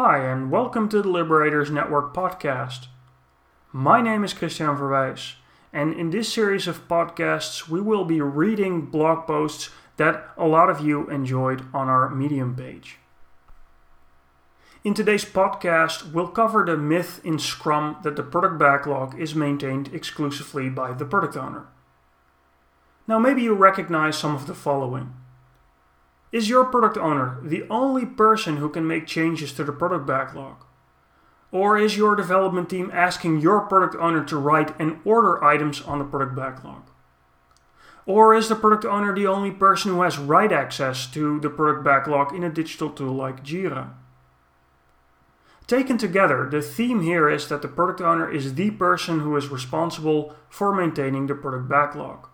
Hi, 0.00 0.18
and 0.18 0.48
welcome 0.52 0.88
to 0.90 1.02
the 1.02 1.08
Liberators 1.08 1.72
Network 1.72 2.14
podcast. 2.14 2.86
My 3.72 4.00
name 4.00 4.22
is 4.22 4.32
Christiaan 4.32 4.78
Verwijs, 4.78 5.34
and 5.72 5.92
in 5.92 6.10
this 6.10 6.32
series 6.32 6.68
of 6.68 6.86
podcasts, 6.86 7.68
we 7.68 7.80
will 7.80 8.04
be 8.04 8.20
reading 8.20 8.82
blog 8.82 9.26
posts 9.26 9.70
that 9.96 10.28
a 10.36 10.46
lot 10.46 10.70
of 10.70 10.80
you 10.80 11.10
enjoyed 11.10 11.64
on 11.74 11.88
our 11.88 12.08
Medium 12.10 12.54
page. 12.54 12.98
In 14.84 14.94
today's 14.94 15.24
podcast, 15.24 16.12
we'll 16.12 16.28
cover 16.28 16.64
the 16.64 16.76
myth 16.76 17.20
in 17.24 17.40
Scrum 17.40 17.96
that 18.04 18.14
the 18.14 18.22
product 18.22 18.56
backlog 18.56 19.18
is 19.18 19.34
maintained 19.34 19.92
exclusively 19.92 20.70
by 20.70 20.92
the 20.92 21.06
product 21.06 21.36
owner. 21.36 21.66
Now, 23.08 23.18
maybe 23.18 23.42
you 23.42 23.52
recognize 23.52 24.16
some 24.16 24.36
of 24.36 24.46
the 24.46 24.54
following. 24.54 25.12
Is 26.30 26.48
your 26.48 26.64
product 26.64 26.98
owner 26.98 27.38
the 27.42 27.64
only 27.70 28.04
person 28.04 28.58
who 28.58 28.68
can 28.68 28.86
make 28.86 29.06
changes 29.06 29.52
to 29.54 29.64
the 29.64 29.72
product 29.72 30.06
backlog? 30.06 30.64
Or 31.50 31.78
is 31.78 31.96
your 31.96 32.14
development 32.14 32.68
team 32.68 32.90
asking 32.92 33.40
your 33.40 33.60
product 33.60 33.96
owner 33.96 34.22
to 34.24 34.36
write 34.36 34.78
and 34.78 35.00
order 35.04 35.42
items 35.42 35.80
on 35.80 35.98
the 35.98 36.04
product 36.04 36.36
backlog? 36.36 36.90
Or 38.04 38.34
is 38.34 38.48
the 38.48 38.56
product 38.56 38.84
owner 38.84 39.14
the 39.14 39.26
only 39.26 39.50
person 39.50 39.92
who 39.92 40.02
has 40.02 40.18
write 40.18 40.52
access 40.52 41.06
to 41.12 41.40
the 41.40 41.50
product 41.50 41.84
backlog 41.84 42.34
in 42.34 42.44
a 42.44 42.50
digital 42.50 42.90
tool 42.90 43.14
like 43.14 43.44
Jira? 43.44 43.90
Taken 45.66 45.98
together, 45.98 46.48
the 46.50 46.62
theme 46.62 47.02
here 47.02 47.28
is 47.28 47.48
that 47.48 47.60
the 47.60 47.68
product 47.68 48.00
owner 48.00 48.30
is 48.30 48.54
the 48.54 48.70
person 48.70 49.20
who 49.20 49.36
is 49.36 49.48
responsible 49.48 50.34
for 50.48 50.74
maintaining 50.74 51.26
the 51.26 51.34
product 51.34 51.68
backlog. 51.68 52.26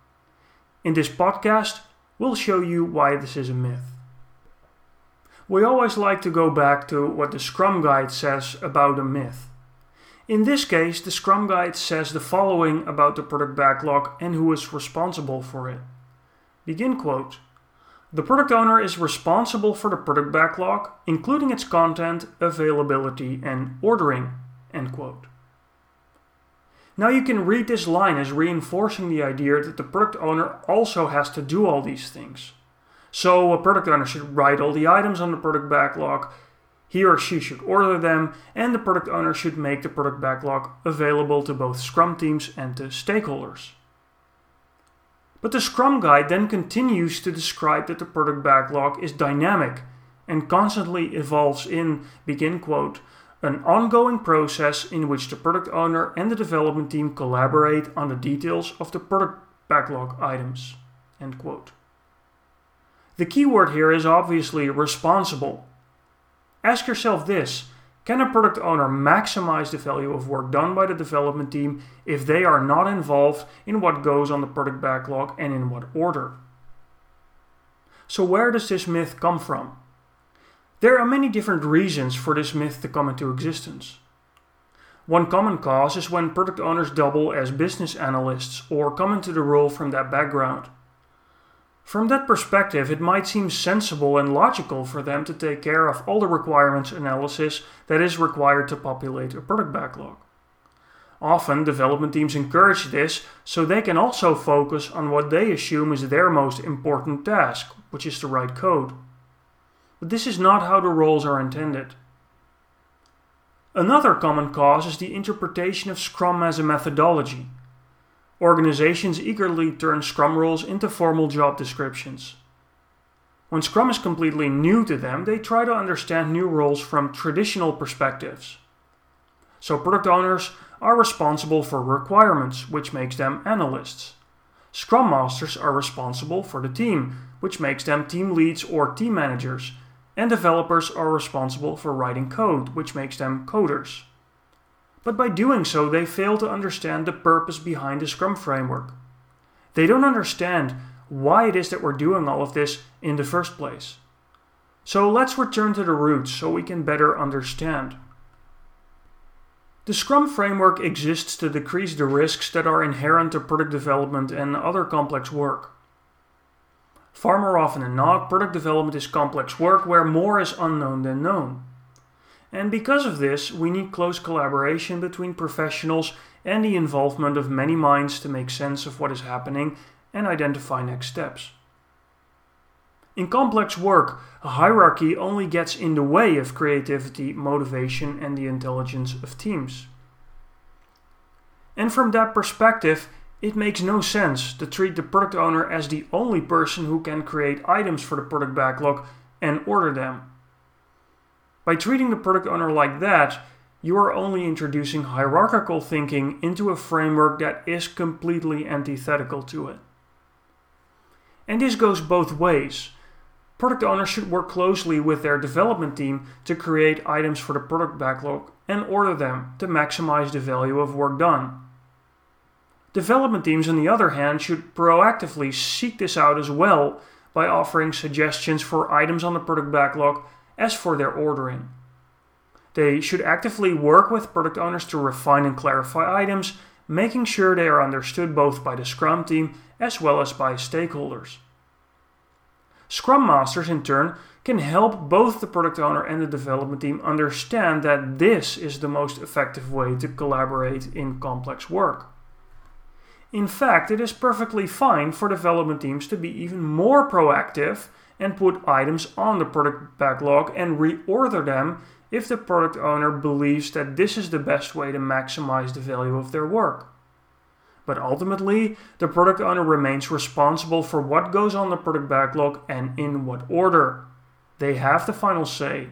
In 0.85 0.95
this 0.95 1.09
podcast, 1.09 1.81
we'll 2.19 2.35
show 2.35 2.61
you 2.61 2.85
why 2.85 3.17
this 3.17 3.37
is 3.37 3.49
a 3.49 3.55
myth. 3.55 3.95
We 5.49 5.63
always 5.63 5.99
like 5.99 6.23
to 6.23 6.31
go 6.31 6.51
back 6.51 6.89
to 6.89 7.07
what 7.07 7.33
the 7.33 7.39
Scrum 7.39 7.83
Guide 7.83 8.11
says 8.11 8.57
about 8.63 8.99
a 8.99 9.05
myth. 9.05 9.49
In 10.27 10.45
this 10.45 10.65
case, 10.65 11.03
the 11.03 11.11
Scrum 11.11 11.47
Guide 11.47 11.77
says 11.77 12.13
the 12.13 12.21
following 12.21 12.87
about 12.89 13.17
the 13.17 13.23
product 13.23 13.55
backlog 13.55 14.11
and 14.23 14.35
who 14.35 14.51
is 14.55 14.73
responsible 14.73 15.43
for 15.43 15.69
it. 15.69 15.81
Begin 16.65 16.99
quote. 16.99 17.41
The 18.11 18.23
product 18.23 18.53
owner 18.53 18.81
is 18.81 18.97
responsible 18.97 19.75
for 19.75 19.91
the 19.91 19.97
product 19.97 20.33
backlog, 20.33 20.89
including 21.07 21.51
its 21.51 21.65
content, 21.65 22.27
availability, 22.41 23.41
and 23.43 23.77
ordering. 23.83 24.31
End 24.73 24.93
quote. 24.93 25.27
Now 26.97 27.09
you 27.09 27.23
can 27.23 27.45
read 27.45 27.67
this 27.67 27.89
line 27.89 28.17
as 28.19 28.31
reinforcing 28.31 29.09
the 29.09 29.23
idea 29.23 29.61
that 29.63 29.77
the 29.77 29.83
product 29.83 30.17
owner 30.23 30.61
also 30.69 31.09
has 31.09 31.29
to 31.31 31.43
do 31.43 31.67
all 31.67 31.83
these 31.83 32.09
things. 32.09 32.53
So 33.11 33.53
a 33.53 33.63
product 33.63 33.89
owner 33.89 34.07
should 34.07 34.37
write 34.37 34.61
all 34.61 34.73
the 34.73 34.87
items 34.87 35.21
on 35.21 35.31
the 35.31 35.37
product 35.37 35.69
backlog, 35.69 36.33
he 36.89 37.05
or 37.05 37.19
she 37.19 37.41
should 37.41 37.63
order 37.63 37.99
them, 37.99 38.35
and 38.55 38.73
the 38.73 38.79
product 38.79 39.09
owner 39.09 39.35
should 39.35 39.57
make 39.57 39.83
the 39.83 39.89
product 39.89 40.21
backlog 40.21 40.71
available 40.85 41.43
to 41.43 41.55
both 41.55 41.81
Scrum 41.81 42.17
teams 42.17 42.53
and 42.57 42.77
to 42.77 42.85
stakeholders. 42.85 43.71
But 45.41 45.53
the 45.53 45.61
Scrum 45.61 46.01
Guide 46.01 46.29
then 46.29 46.49
continues 46.49 47.21
to 47.21 47.33
describe 47.33 47.87
that 47.89 47.99
the 47.99 48.05
product 48.05 48.43
backlog 48.43 49.03
is 49.03 49.13
dynamic 49.13 49.83
and 50.27 50.49
constantly 50.49 51.17
evolves 51.17 51.67
in, 51.67 52.07
begin 52.25 52.61
quote, 52.61 53.01
an 53.45 53.63
ongoing 53.65 54.19
process 54.19 54.91
in 54.91 55.09
which 55.09 55.29
the 55.29 55.37
product 55.37 55.69
owner 55.69 56.15
and 56.17 56.31
the 56.31 56.37
development 56.37 56.91
team 56.91 57.15
collaborate 57.15 57.85
on 57.97 58.09
the 58.09 58.17
details 58.17 58.73
of 58.81 58.91
the 58.91 58.99
product 58.99 59.39
backlog 59.69 60.21
items. 60.21 60.77
End 61.21 61.39
quote. 61.39 61.73
The 63.17 63.27
keyword 63.27 63.71
here 63.71 63.93
is 63.93 64.07
obviously 64.07 64.71
responsible. 64.71 65.67
Ask 66.65 66.87
yourself 66.87 67.27
this 67.27 67.65
can 68.05 68.21
a 68.21 68.31
product 68.31 68.59
owner 68.59 68.89
maximize 68.89 69.71
the 69.71 69.79
value 69.79 70.13
of 70.13 70.29
work 70.29 70.51
done 70.51 70.75
by 70.75 70.87
the 70.87 70.95
development 70.95 71.51
team 71.53 71.83
if 72.05 72.27
they 72.27 72.45
are 72.45 72.63
not 72.63 72.87
involved 72.87 73.47
in 73.67 73.81
what 73.81 74.03
goes 74.03 74.31
on 74.31 74.41
the 74.41 74.47
product 74.47 74.81
backlog 74.81 75.35
and 75.39 75.55
in 75.55 75.71
what 75.71 75.85
order? 75.95 76.33
So, 78.07 78.23
where 78.25 78.51
does 78.51 78.69
this 78.69 78.87
myth 78.87 79.19
come 79.21 79.39
from? 79.39 79.79
There 80.85 80.99
are 80.99 81.07
many 81.07 81.31
different 81.31 81.65
reasons 81.65 82.15
for 82.15 82.35
this 82.35 82.53
myth 82.53 82.83
to 82.83 82.89
come 82.89 83.09
into 83.09 83.31
existence. 83.31 84.01
One 85.07 85.31
common 85.31 85.57
cause 85.57 85.97
is 85.97 86.11
when 86.11 86.35
product 86.35 86.61
owners 86.61 86.91
double 86.91 87.33
as 87.33 87.51
business 87.51 87.97
analysts 87.97 88.65
or 88.69 88.95
come 88.95 89.15
into 89.15 89.33
the 89.33 89.41
role 89.41 89.71
from 89.71 89.93
that 89.93 90.11
background. 90.11 90.69
From 91.85 92.09
that 92.09 92.27
perspective, 92.27 92.91
it 92.91 93.01
might 93.01 93.27
seem 93.27 93.49
sensible 93.49 94.19
and 94.19 94.35
logical 94.35 94.85
for 94.85 95.01
them 95.01 95.25
to 95.25 95.33
take 95.33 95.63
care 95.63 95.89
of 95.89 96.07
all 96.07 96.21
the 96.21 96.27
requirements 96.27 96.93
analysis 96.93 97.63
that 97.87 98.03
is 98.03 98.19
required 98.19 98.69
to 98.69 98.77
populate 98.77 99.33
a 99.33 99.41
product 99.41 99.73
backlog. 99.73 100.19
Often, 101.19 101.65
development 101.65 102.13
teams 102.13 102.37
encourage 102.37 102.89
this 102.89 103.25
so 103.43 103.65
they 103.65 103.81
can 103.81 103.97
also 103.97 104.35
focus 104.35 104.91
on 104.91 105.11
what 105.11 105.31
they 105.31 105.51
assume 105.51 105.95
is 105.95 106.11
their 106.11 106.29
most 106.29 106.61
important 106.61 107.25
task, 107.25 107.69
which 107.89 108.05
is 108.05 108.21
to 108.21 108.27
write 108.27 108.55
code. 108.55 108.93
But 110.05 110.11
this 110.11 110.27
is 110.27 110.39
not 110.39 110.61
how 110.61 110.81
the 110.81 110.89
roles 110.89 111.25
are 111.25 111.41
intended. 111.41 111.95
Another 113.75 114.15
common 114.15 114.53
cause 114.53 114.85
is 114.85 114.99
the 114.99 115.15
interpretation 115.15 115.91
of 115.91 115.99
Scrum 115.99 116.43
as 116.43 116.59
a 116.59 116.63
methodology. 116.63 117.47
Organizations 118.39 119.19
eagerly 119.19 119.73
turn 119.73 120.03
Scrum 120.03 120.37
roles 120.37 120.63
into 120.63 120.91
formal 120.91 121.29
job 121.29 121.57
descriptions. 121.57 122.35
When 123.49 123.63
Scrum 123.63 123.89
is 123.89 123.97
completely 123.97 124.51
new 124.51 124.85
to 124.85 124.99
them, 124.99 125.25
they 125.25 125.39
try 125.39 125.65
to 125.65 125.73
understand 125.73 126.35
new 126.35 126.49
roles 126.49 126.83
from 126.83 127.11
traditional 127.11 127.73
perspectives. 127.73 128.59
So, 129.59 129.79
product 129.79 130.07
owners 130.07 130.51
are 130.83 130.99
responsible 130.99 131.63
for 131.63 131.81
requirements, 131.81 132.69
which 132.69 132.93
makes 132.93 133.17
them 133.17 133.41
analysts. 133.47 134.17
Scrum 134.71 135.09
Masters 135.09 135.57
are 135.57 135.73
responsible 135.73 136.43
for 136.43 136.61
the 136.61 136.69
team, 136.69 137.17
which 137.41 137.59
makes 137.59 137.85
them 137.85 138.07
team 138.07 138.35
leads 138.35 138.65
or 138.65 138.93
team 138.93 139.15
managers, 139.15 139.73
and 140.17 140.31
developers 140.31 140.91
are 140.91 141.11
responsible 141.11 141.77
for 141.77 141.93
writing 141.93 142.31
code, 142.31 142.71
which 142.71 142.95
makes 142.95 143.17
them 143.17 143.47
coders. 143.47 144.03
But 145.03 145.17
by 145.17 145.29
doing 145.29 145.65
so, 145.65 145.89
they 145.89 146.07
fail 146.07 146.39
to 146.39 146.51
understand 146.51 147.07
the 147.07 147.13
purpose 147.13 147.59
behind 147.59 148.01
the 148.01 148.09
Scrum 148.09 148.37
framework. 148.37 148.93
They 149.75 149.87
don't 149.87 150.05
understand 150.05 150.75
why 151.09 151.49
it 151.49 151.57
is 151.57 151.69
that 151.71 151.83
we're 151.83 151.93
doing 151.93 152.29
all 152.29 152.43
of 152.43 152.55
this 152.55 152.83
in 153.03 153.17
the 153.17 153.25
first 153.25 153.57
place. 153.59 153.99
So 154.85 155.11
let's 155.11 155.39
return 155.39 155.75
to 155.75 155.85
the 155.85 155.93
roots 155.93 156.31
so 156.31 156.51
we 156.51 156.63
can 156.63 156.83
better 156.83 157.19
understand. 157.19 157.97
The 159.87 159.95
Scrum 159.95 160.29
framework 160.29 160.81
exists 160.81 161.37
to 161.39 161.51
decrease 161.51 161.95
the 161.95 162.07
risks 162.07 162.51
that 162.53 162.67
are 162.67 162.83
inherent 162.83 163.33
to 163.33 163.41
product 163.41 163.71
development 163.71 164.31
and 164.31 164.57
other 164.57 164.85
complex 164.85 165.31
work. 165.31 165.73
Far 167.15 167.39
more 167.39 167.57
often 167.57 167.81
than 167.81 167.97
not, 167.97 168.29
product 168.29 168.53
development 168.53 168.97
is 168.97 169.07
complex 169.07 169.59
work 169.59 169.87
where 169.87 170.05
more 170.05 170.41
is 170.41 170.55
unknown 170.59 171.03
than 171.03 171.23
known. 171.23 171.65
And 172.53 172.71
because 172.71 173.07
of 173.07 173.19
this, 173.19 173.51
we 173.51 173.71
need 173.71 173.93
close 173.93 174.19
collaboration 174.19 175.01
between 175.01 175.33
professionals 175.33 176.13
and 176.45 176.65
the 176.65 176.77
involvement 176.77 177.39
of 177.39 177.49
many 177.49 177.75
minds 177.75 178.21
to 178.21 178.29
make 178.29 178.51
sense 178.51 178.85
of 178.85 179.01
what 179.01 179.11
is 179.11 179.23
happening 179.23 179.77
and 180.13 180.27
identify 180.27 180.83
next 180.83 181.07
steps. 181.07 181.53
In 183.17 183.29
complex 183.29 183.79
work, 183.79 184.21
a 184.43 184.51
hierarchy 184.51 185.17
only 185.17 185.47
gets 185.47 185.77
in 185.77 185.95
the 185.95 186.03
way 186.03 186.37
of 186.37 186.55
creativity, 186.55 187.33
motivation, 187.33 188.23
and 188.23 188.37
the 188.37 188.49
intelligence 188.49 189.15
of 189.15 189.39
teams. 189.39 189.87
And 191.77 191.93
from 191.93 192.11
that 192.11 192.35
perspective, 192.35 193.09
it 193.43 193.57
makes 193.57 193.83
no 193.83 194.01
sense 194.01 194.55
to 194.55 194.67
treat 194.67 194.97
the 194.97 195.03
product 195.03 195.35
owner 195.35 195.71
as 195.71 195.89
the 195.89 196.07
only 196.13 196.41
person 196.41 196.87
who 196.87 197.01
can 197.01 197.23
create 197.23 197.69
items 197.69 198.03
for 198.03 198.17
the 198.17 198.23
product 198.23 198.55
backlog 198.55 199.07
and 199.43 199.61
order 199.67 199.93
them. 199.93 200.31
By 201.65 201.77
treating 201.77 202.11
the 202.11 202.17
product 202.17 202.47
owner 202.47 202.71
like 202.71 203.01
that, 203.01 203.41
you 203.83 203.97
are 203.99 204.13
only 204.13 204.45
introducing 204.45 205.05
hierarchical 205.05 205.81
thinking 205.81 206.39
into 206.43 206.71
a 206.71 206.77
framework 206.77 207.39
that 207.41 207.63
is 207.67 207.87
completely 207.87 208.67
antithetical 208.67 209.43
to 209.43 209.69
it. 209.69 209.77
And 211.47 211.61
this 211.61 211.75
goes 211.75 212.01
both 212.01 212.33
ways. 212.33 212.91
Product 213.59 213.83
owners 213.83 214.09
should 214.09 214.31
work 214.31 214.49
closely 214.49 214.99
with 215.01 215.23
their 215.23 215.39
development 215.39 215.97
team 215.97 216.27
to 216.47 216.57
create 216.57 217.07
items 217.07 217.39
for 217.39 217.53
the 217.53 217.61
product 217.61 217.99
backlog 217.99 218.51
and 218.67 218.85
order 218.87 219.15
them 219.15 219.55
to 219.59 219.69
maximize 219.69 220.33
the 220.33 220.41
value 220.41 220.81
of 220.81 220.95
work 220.95 221.19
done. 221.19 221.61
Development 222.95 223.45
teams, 223.45 223.69
on 223.69 223.77
the 223.77 223.89
other 223.89 224.11
hand, 224.11 224.41
should 224.41 224.75
proactively 224.75 225.53
seek 225.53 225.99
this 225.99 226.17
out 226.17 226.39
as 226.39 226.49
well 226.49 227.01
by 227.35 227.47
offering 227.49 227.93
suggestions 227.93 228.63
for 228.63 228.93
items 228.93 229.25
on 229.25 229.35
the 229.35 229.41
product 229.41 229.73
backlog 229.73 230.23
as 230.57 230.73
for 230.73 230.97
their 230.97 231.11
ordering. 231.11 231.69
They 232.75 233.01
should 233.01 233.21
actively 233.21 233.75
work 233.75 234.13
with 234.13 234.33
product 234.33 234.57
owners 234.57 234.85
to 234.87 234.99
refine 234.99 235.45
and 235.45 235.57
clarify 235.57 236.23
items, 236.23 236.55
making 236.87 237.25
sure 237.25 237.57
they 237.57 237.67
are 237.67 237.83
understood 237.83 238.35
both 238.35 238.63
by 238.63 238.77
the 238.77 238.85
Scrum 238.85 239.25
team 239.25 239.59
as 239.81 240.01
well 240.01 240.21
as 240.21 240.33
by 240.33 240.55
stakeholders. 240.55 241.39
Scrum 242.89 243.27
Masters, 243.27 243.69
in 243.69 243.83
turn, 243.83 244.17
can 244.45 244.59
help 244.59 245.09
both 245.09 245.41
the 245.41 245.49
product 245.49 245.81
owner 245.81 246.05
and 246.05 246.23
the 246.23 246.29
development 246.29 246.83
team 246.83 247.01
understand 247.01 247.83
that 247.83 248.19
this 248.21 248.57
is 248.57 248.79
the 248.79 248.89
most 248.89 249.21
effective 249.21 249.73
way 249.73 249.97
to 249.97 250.07
collaborate 250.07 250.95
in 250.95 251.19
complex 251.19 251.69
work. 251.69 252.14
In 253.35 253.49
fact, 253.49 253.91
it 253.91 254.01
is 254.01 254.13
perfectly 254.13 254.65
fine 254.65 255.11
for 255.11 255.29
development 255.29 255.81
teams 255.81 256.07
to 256.07 256.17
be 256.17 256.29
even 256.29 256.63
more 256.63 257.11
proactive 257.11 257.89
and 258.21 258.37
put 258.37 258.63
items 258.65 259.09
on 259.19 259.41
the 259.41 259.45
product 259.45 259.99
backlog 259.99 260.53
and 260.55 260.79
reorder 260.79 261.45
them 261.45 261.83
if 262.13 262.29
the 262.29 262.37
product 262.37 262.77
owner 262.77 263.11
believes 263.11 263.73
that 263.73 263.97
this 263.97 264.17
is 264.17 264.31
the 264.31 264.39
best 264.39 264.77
way 264.77 264.93
to 264.93 265.01
maximize 265.01 265.75
the 265.75 265.81
value 265.81 266.17
of 266.17 266.31
their 266.31 266.47
work. 266.47 266.87
But 267.85 267.99
ultimately, 267.99 268.77
the 268.99 269.09
product 269.09 269.41
owner 269.41 269.65
remains 269.65 270.13
responsible 270.13 270.85
for 270.85 271.03
what 271.03 271.33
goes 271.33 271.57
on 271.57 271.71
the 271.71 271.77
product 271.77 272.09
backlog 272.09 272.61
and 272.69 272.97
in 272.97 273.27
what 273.27 273.51
order. 273.51 274.05
They 274.61 274.77
have 274.77 275.07
the 275.07 275.13
final 275.13 275.45
say. 275.45 275.89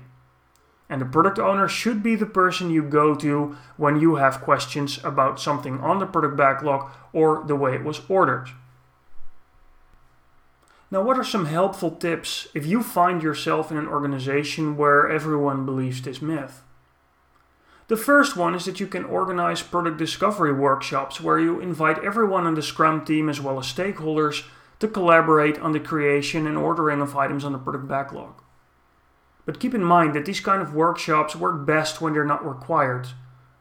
And 0.93 1.01
the 1.01 1.07
product 1.07 1.39
owner 1.39 1.69
should 1.69 2.03
be 2.03 2.17
the 2.17 2.27
person 2.27 2.71
you 2.71 2.83
go 2.83 3.15
to 3.15 3.57
when 3.79 3.99
you 3.99 4.17
have 4.17 4.43
questions 4.43 5.03
about 5.03 5.41
something 5.41 5.81
on 5.81 6.01
the 6.01 6.07
product 6.07 6.37
backlog 6.37 6.91
or 7.15 7.43
the 7.47 7.57
way 7.57 7.75
it 7.75 7.83
was 7.83 8.03
ordered. 8.11 8.51
Now, 10.91 11.01
what 11.01 11.17
are 11.17 11.25
some 11.25 11.47
helpful 11.47 11.93
tips 11.93 12.47
if 12.53 12.67
you 12.67 12.83
find 12.83 13.23
yourself 13.23 13.71
in 13.71 13.79
an 13.79 13.89
organization 13.89 14.77
where 14.77 15.09
everyone 15.09 15.65
believes 15.65 16.03
this 16.03 16.21
myth? 16.21 16.61
The 17.89 17.97
first 17.97 18.37
one 18.37 18.55
is 18.55 18.67
that 18.67 18.79
you 18.79 18.87
can 18.87 19.07
organize 19.07 19.63
product 19.63 19.97
discovery 19.97 20.53
workshops 20.53 21.23
where 21.23 21.39
you 21.39 21.59
invite 21.59 22.05
everyone 22.05 22.47
on 22.47 22.55
the 22.55 22.61
Scrum 22.61 23.03
team 23.03 23.31
as 23.31 23.41
well 23.41 23.59
as 23.59 23.65
stakeholders 23.65 24.45
to 24.81 24.89
collaborate 24.89 25.59
on 25.59 25.73
the 25.73 25.81
creation 25.81 26.47
and 26.47 26.59
ordering 26.59 27.01
of 27.01 27.17
items 27.17 27.47
on 27.47 27.53
the 27.53 27.59
product 27.59 27.89
backlog. 27.89 28.42
But 29.45 29.61
keep 29.61 29.75
in 29.75 29.83
mind 29.83 30.15
that 30.15 30.25
these 30.25 30.41
kind 30.41 30.63
of 30.63 30.75
workshops 30.75 31.35
work 31.35 31.67
best 31.67 32.01
when 32.01 32.13
they're 32.13 32.25
not 32.25 32.47
required. 32.47 33.09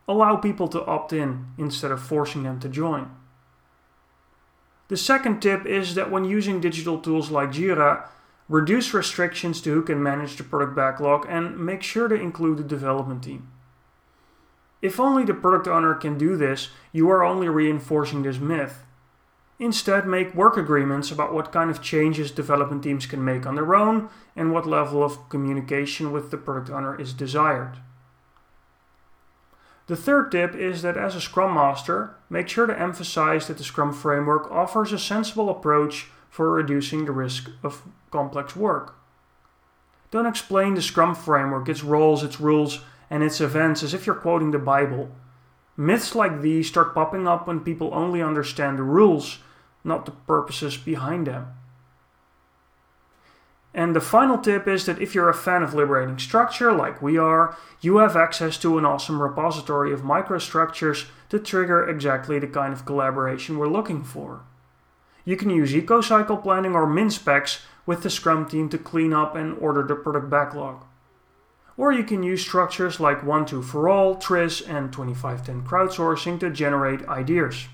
Allow 0.07 0.38
people 0.38 0.68
to 0.69 0.86
opt 0.86 1.13
in 1.13 1.48
instead 1.57 1.92
of 1.92 2.01
forcing 2.01 2.44
them 2.44 2.60
to 2.60 2.69
join. 2.69 3.12
The 4.89 4.98
second 4.98 5.39
tip 5.39 5.66
is 5.66 5.95
that 5.95 6.12
when 6.12 6.25
using 6.25 6.60
digital 6.60 7.00
tools 7.00 7.31
like 7.31 7.51
Jira, 7.51 8.07
reduce 8.50 8.94
restrictions 8.94 9.62
to 9.62 9.74
who 9.74 9.81
can 9.81 10.04
manage 10.04 10.36
the 10.36 10.44
product 10.44 10.75
backlog 10.75 11.25
and 11.30 11.57
make 11.57 11.81
sure 11.81 12.10
to 12.10 12.16
include 12.16 12.57
the 12.57 12.63
development 12.63 13.24
team. 13.24 13.50
If 14.81 15.00
only 15.00 15.24
the 15.24 15.33
product 15.33 15.68
owner 15.68 15.94
can 15.94 16.18
do 16.18 16.36
this, 16.36 16.69
you 16.92 17.10
are 17.10 17.24
only 17.24 17.48
reinforcing 17.48 18.24
this 18.24 18.39
myth. 18.39 18.83
Instead, 19.61 20.07
make 20.07 20.33
work 20.33 20.57
agreements 20.57 21.11
about 21.11 21.31
what 21.31 21.51
kind 21.51 21.69
of 21.69 21.83
changes 21.83 22.31
development 22.31 22.81
teams 22.81 23.05
can 23.05 23.23
make 23.23 23.45
on 23.45 23.53
their 23.53 23.75
own 23.75 24.09
and 24.35 24.51
what 24.51 24.65
level 24.65 25.03
of 25.03 25.29
communication 25.29 26.11
with 26.11 26.31
the 26.31 26.37
product 26.37 26.71
owner 26.71 26.99
is 26.99 27.13
desired. 27.13 27.77
The 29.85 29.95
third 29.95 30.31
tip 30.31 30.55
is 30.55 30.81
that 30.81 30.97
as 30.97 31.15
a 31.15 31.21
Scrum 31.21 31.53
Master, 31.53 32.15
make 32.27 32.49
sure 32.49 32.65
to 32.65 32.79
emphasize 32.79 33.47
that 33.47 33.59
the 33.59 33.63
Scrum 33.63 33.93
framework 33.93 34.49
offers 34.49 34.91
a 34.91 34.97
sensible 34.97 35.47
approach 35.47 36.07
for 36.27 36.51
reducing 36.51 37.05
the 37.05 37.11
risk 37.11 37.51
of 37.61 37.83
complex 38.09 38.55
work. 38.55 38.95
Don't 40.09 40.25
explain 40.25 40.73
the 40.73 40.81
Scrum 40.81 41.13
framework, 41.13 41.69
its 41.69 41.83
roles, 41.83 42.23
its 42.23 42.39
rules, 42.39 42.79
and 43.11 43.21
its 43.21 43.39
events 43.39 43.83
as 43.83 43.93
if 43.93 44.07
you're 44.07 44.15
quoting 44.15 44.49
the 44.49 44.57
Bible. 44.57 45.11
Myths 45.77 46.15
like 46.15 46.41
these 46.41 46.67
start 46.67 46.95
popping 46.95 47.27
up 47.27 47.45
when 47.45 47.59
people 47.59 47.93
only 47.93 48.23
understand 48.23 48.79
the 48.79 48.83
rules 48.83 49.37
not 49.83 50.06
the 50.06 50.12
purposes 50.12 50.78
behind 50.78 51.28
them. 51.28 51.48
And 53.74 53.95
the 53.95 54.01
final 54.01 54.38
tip 54.38 54.68
is 54.68 54.86
that 54.86 55.01
if 55.01 55.16
you're 55.16 55.30
a 55.30 55.33
fan 55.33 55.63
of 55.63 55.74
liberating 55.74 56.19
structure, 56.19 56.74
like 56.74 57.01
we 57.01 57.18
are, 57.18 57.56
you 57.80 57.98
have 57.98 58.18
access 58.18 58.57
to 58.60 58.78
an 58.78 58.86
awesome 58.86 59.22
repository 59.22 59.94
of 59.94 60.01
microstructures 60.01 61.07
to 61.30 61.39
trigger 61.39 61.88
exactly 61.88 62.38
the 62.38 62.48
kind 62.48 62.74
of 62.74 62.86
collaboration 62.86 63.57
we're 63.57 63.69
looking 63.69 64.04
for. 64.04 64.44
You 65.24 65.38
can 65.38 65.50
use 65.50 65.74
eco-cycle 65.74 66.38
planning 66.38 66.74
or 66.74 66.86
min-specs 66.86 67.62
with 67.86 68.04
the 68.04 68.10
Scrum 68.10 68.45
team 68.45 68.68
to 68.69 68.78
clean 68.78 69.13
up 69.13 69.36
and 69.36 69.57
order 69.57 69.83
the 69.83 69.95
product 69.95 70.30
backlog. 70.30 70.83
Or 71.78 71.94
you 71.94 72.04
can 72.04 72.24
use 72.24 72.42
structures 72.42 73.00
like 73.00 73.22
1-2 73.22 73.63
for 73.63 73.88
all, 73.88 74.16
TRIZ, 74.16 74.68
and 74.68 74.92
2510 74.92 75.63
crowdsourcing 75.63 76.39
to 76.42 76.50
generate 76.50 77.07
ideas 77.07 77.68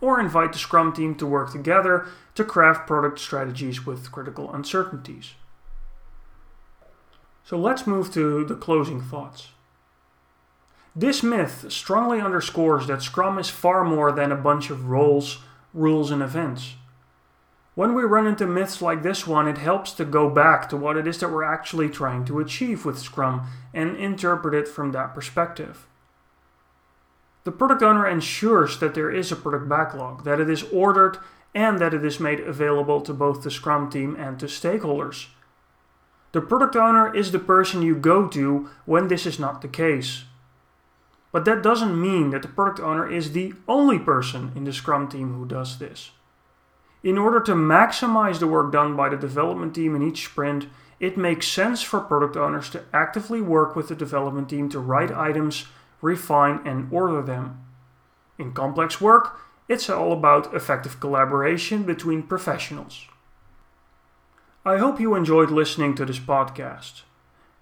or 0.00 0.20
invite 0.20 0.52
the 0.52 0.58
Scrum 0.58 0.92
team 0.92 1.14
to 1.16 1.26
work 1.26 1.52
together 1.52 2.06
to 2.34 2.44
craft 2.44 2.86
product 2.86 3.18
strategies 3.18 3.84
with 3.84 4.10
critical 4.10 4.52
uncertainties. 4.52 5.34
So 7.44 7.58
let's 7.58 7.86
move 7.86 8.12
to 8.14 8.44
the 8.44 8.54
closing 8.54 9.00
thoughts. 9.00 9.48
This 10.94 11.22
myth 11.22 11.66
strongly 11.68 12.20
underscores 12.20 12.86
that 12.86 13.02
Scrum 13.02 13.38
is 13.38 13.48
far 13.48 13.84
more 13.84 14.10
than 14.12 14.32
a 14.32 14.36
bunch 14.36 14.70
of 14.70 14.88
roles, 14.88 15.38
rules, 15.72 16.10
and 16.10 16.22
events. 16.22 16.74
When 17.74 17.94
we 17.94 18.02
run 18.02 18.26
into 18.26 18.46
myths 18.46 18.82
like 18.82 19.02
this 19.02 19.26
one, 19.26 19.46
it 19.46 19.58
helps 19.58 19.92
to 19.92 20.04
go 20.04 20.28
back 20.28 20.68
to 20.68 20.76
what 20.76 20.96
it 20.96 21.06
is 21.06 21.18
that 21.18 21.30
we're 21.30 21.44
actually 21.44 21.88
trying 21.88 22.24
to 22.26 22.40
achieve 22.40 22.84
with 22.84 22.98
Scrum 22.98 23.46
and 23.72 23.96
interpret 23.96 24.54
it 24.54 24.66
from 24.66 24.92
that 24.92 25.14
perspective. 25.14 25.86
The 27.44 27.52
product 27.52 27.82
owner 27.82 28.06
ensures 28.06 28.78
that 28.80 28.94
there 28.94 29.10
is 29.10 29.32
a 29.32 29.36
product 29.36 29.68
backlog, 29.68 30.24
that 30.24 30.40
it 30.40 30.50
is 30.50 30.62
ordered, 30.64 31.18
and 31.54 31.78
that 31.78 31.94
it 31.94 32.04
is 32.04 32.20
made 32.20 32.40
available 32.40 33.00
to 33.00 33.14
both 33.14 33.42
the 33.42 33.50
Scrum 33.50 33.90
team 33.90 34.14
and 34.16 34.38
to 34.38 34.46
stakeholders. 34.46 35.26
The 36.32 36.40
product 36.40 36.76
owner 36.76 37.12
is 37.14 37.32
the 37.32 37.38
person 37.38 37.82
you 37.82 37.96
go 37.96 38.28
to 38.28 38.70
when 38.84 39.08
this 39.08 39.26
is 39.26 39.38
not 39.38 39.62
the 39.62 39.68
case. 39.68 40.24
But 41.32 41.44
that 41.44 41.62
doesn't 41.62 42.00
mean 42.00 42.30
that 42.30 42.42
the 42.42 42.48
product 42.48 42.80
owner 42.80 43.10
is 43.10 43.32
the 43.32 43.54
only 43.66 43.98
person 43.98 44.52
in 44.54 44.64
the 44.64 44.72
Scrum 44.72 45.08
team 45.08 45.34
who 45.34 45.46
does 45.46 45.78
this. 45.78 46.10
In 47.02 47.16
order 47.16 47.40
to 47.40 47.54
maximize 47.54 48.38
the 48.38 48.46
work 48.46 48.72
done 48.72 48.94
by 48.94 49.08
the 49.08 49.16
development 49.16 49.74
team 49.74 49.96
in 49.96 50.02
each 50.02 50.24
sprint, 50.24 50.66
it 50.98 51.16
makes 51.16 51.48
sense 51.48 51.82
for 51.82 51.98
product 52.00 52.36
owners 52.36 52.68
to 52.70 52.84
actively 52.92 53.40
work 53.40 53.74
with 53.74 53.88
the 53.88 53.94
development 53.94 54.50
team 54.50 54.68
to 54.68 54.78
write 54.78 55.10
items 55.10 55.64
refine, 56.00 56.60
and 56.64 56.92
order 56.92 57.22
them. 57.22 57.64
In 58.38 58.52
complex 58.52 59.00
work, 59.00 59.38
it's 59.68 59.88
all 59.88 60.12
about 60.12 60.54
effective 60.54 60.98
collaboration 60.98 61.84
between 61.84 62.22
professionals. 62.22 63.06
I 64.64 64.78
hope 64.78 65.00
you 65.00 65.14
enjoyed 65.14 65.50
listening 65.50 65.94
to 65.94 66.04
this 66.04 66.18
podcast. 66.18 67.02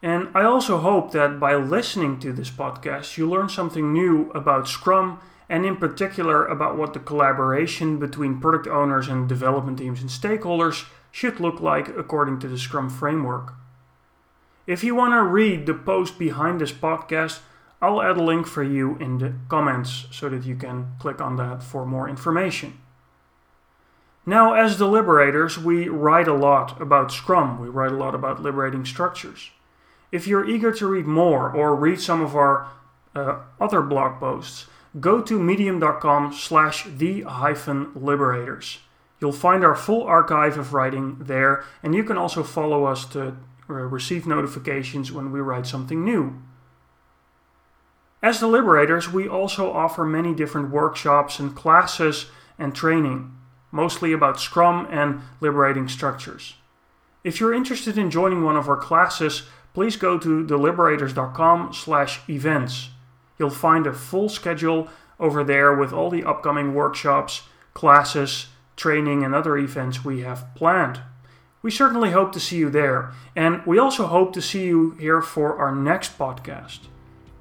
And 0.03 0.29
I 0.35 0.45
also 0.45 0.79
hope 0.79 1.13
that 1.13 1.41
by 1.41 1.55
listening 1.57 2.21
to 2.21 2.33
this 2.33 2.51
podcast, 2.51 3.17
you 3.17 3.29
learn 3.29 3.49
something 3.49 3.93
new 3.93 4.31
about 4.31 4.69
Scrum 4.69 5.21
and, 5.49 5.67
in 5.67 5.77
particular, 5.77 6.47
about 6.47 6.77
what 6.77 6.93
the 6.93 7.01
collaboration 7.01 7.99
between 7.99 8.41
product 8.41 8.67
owners 8.69 9.09
and 9.09 9.29
development 9.29 9.79
teams 9.79 10.01
and 10.01 10.11
stakeholders 10.11 10.87
should 11.11 11.41
look 11.41 11.61
like 11.61 11.89
according 11.89 12.39
to 12.41 12.49
the 12.49 12.59
Scrum 12.59 12.89
framework. 12.89 13.55
If 14.67 14.85
you 14.85 14.95
want 14.95 15.15
to 15.15 15.23
read 15.23 15.67
the 15.67 15.75
post 15.75 16.19
behind 16.19 16.61
this 16.61 16.73
podcast, 16.73 17.41
I'll 17.81 18.03
add 18.03 18.17
a 18.17 18.23
link 18.23 18.47
for 18.47 18.63
you 18.63 18.97
in 18.97 19.19
the 19.19 19.35
comments 19.49 20.07
so 20.11 20.29
that 20.29 20.45
you 20.45 20.57
can 20.57 20.93
click 20.99 21.21
on 21.21 21.37
that 21.37 21.63
for 21.63 21.87
more 21.87 22.09
information. 22.09 22.79
Now, 24.27 24.53
as 24.53 24.77
the 24.77 24.89
Liberators, 24.89 25.57
we 25.57 25.89
write 25.89 26.29
a 26.29 26.35
lot 26.35 26.81
about 26.81 27.13
Scrum, 27.13 27.59
we 27.61 27.69
write 27.69 27.93
a 27.93 27.97
lot 27.97 28.15
about 28.15 28.43
liberating 28.43 28.85
structures. 28.85 29.51
If 30.11 30.27
you're 30.27 30.49
eager 30.49 30.73
to 30.73 30.87
read 30.87 31.07
more 31.07 31.51
or 31.51 31.75
read 31.75 32.01
some 32.01 32.21
of 32.21 32.35
our 32.35 32.69
uh, 33.15 33.41
other 33.61 33.81
blog 33.81 34.21
posts, 34.21 34.67
go 35.01 35.23
to 35.23 35.39
medium.com 35.39 36.33
slash 36.33 36.85
the 36.85 37.23
hyphen 37.23 37.93
liberators. 37.95 38.81
You'll 39.21 39.33
find 39.33 39.65
our 39.65 39.75
full 39.75 40.03
archive 40.03 40.59
of 40.59 40.75
writing 40.75 41.19
there, 41.21 41.65
and 41.83 41.95
you 41.95 42.05
can 42.05 42.17
also 42.17 42.43
follow 42.43 42.85
us 42.85 43.05
to 43.07 43.37
uh, 43.71 43.73
receive 43.73 44.27
notifications 44.27 45.11
when 45.11 45.33
we 45.33 45.41
write 45.41 45.67
something 45.67 46.05
new. 46.05 46.41
As 48.21 48.41
the 48.41 48.49
Liberators, 48.49 49.13
we 49.13 49.29
also 49.29 49.73
offer 49.73 50.05
many 50.05 50.35
different 50.35 50.71
workshops 50.71 51.39
and 51.39 51.55
classes 51.55 52.27
and 52.59 52.75
training, 52.75 53.31
mostly 53.71 54.13
about 54.13 54.41
Scrum 54.41 54.89
and 54.91 55.21
liberating 55.41 55.87
structures. 55.89 56.57
If 57.23 57.39
you're 57.39 57.55
interested 57.55 57.97
in 57.97 58.11
joining 58.11 58.43
one 58.43 58.57
of 58.57 58.69
our 58.69 58.77
classes, 58.77 59.45
please 59.73 59.95
go 59.97 60.19
to 60.19 60.45
theliberators.com/events. 60.45 62.91
You'll 63.39 63.51
find 63.51 63.87
a 63.87 63.93
full 63.93 64.29
schedule 64.29 64.89
over 65.21 65.45
there 65.45 65.73
with 65.75 65.93
all 65.93 66.11
the 66.11 66.25
upcoming 66.25 66.75
workshops, 66.75 67.43
classes, 67.73 68.49
training, 68.77 69.23
and 69.23 69.33
other 69.35 69.57
events 69.57 70.05
we 70.05 70.23
have 70.23 70.53
planned. 70.57 71.03
We 71.63 71.71
certainly 71.71 72.11
hope 72.11 72.33
to 72.33 72.41
see 72.41 72.57
you 72.57 72.71
there, 72.71 73.13
and 73.37 73.63
we 73.65 73.79
also 73.79 74.07
hope 74.07 74.33
to 74.33 74.43
see 74.43 74.67
you 74.67 74.97
here 74.99 75.21
for 75.21 75.57
our 75.59 75.71
next 75.73 76.19
podcast. 76.19 76.89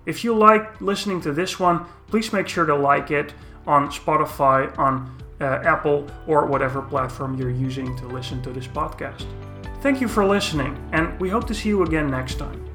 If 0.07 0.23
you 0.23 0.33
like 0.33 0.79
listening 0.79 1.19
to 1.21 1.33
this 1.33 1.59
one, 1.59 1.85
please 2.07 2.31
make 2.31 2.47
sure 2.47 2.65
to 2.65 2.73
like 2.73 3.11
it 3.11 3.33
on 3.67 3.89
Spotify, 3.89 4.75
on 4.79 5.13
uh, 5.41 5.61
Apple 5.65 6.07
or 6.27 6.45
whatever 6.45 6.81
platform 6.81 7.37
you're 7.37 7.51
using 7.51 7.93
to 7.97 8.07
listen 8.07 8.41
to 8.43 8.51
this 8.51 8.67
podcast. 8.67 9.25
Thank 9.81 9.99
you 9.99 10.07
for 10.07 10.25
listening, 10.25 10.77
and 10.93 11.19
we 11.19 11.27
hope 11.29 11.45
to 11.47 11.53
see 11.53 11.67
you 11.67 11.83
again 11.83 12.09
next 12.09 12.35
time. 12.35 12.66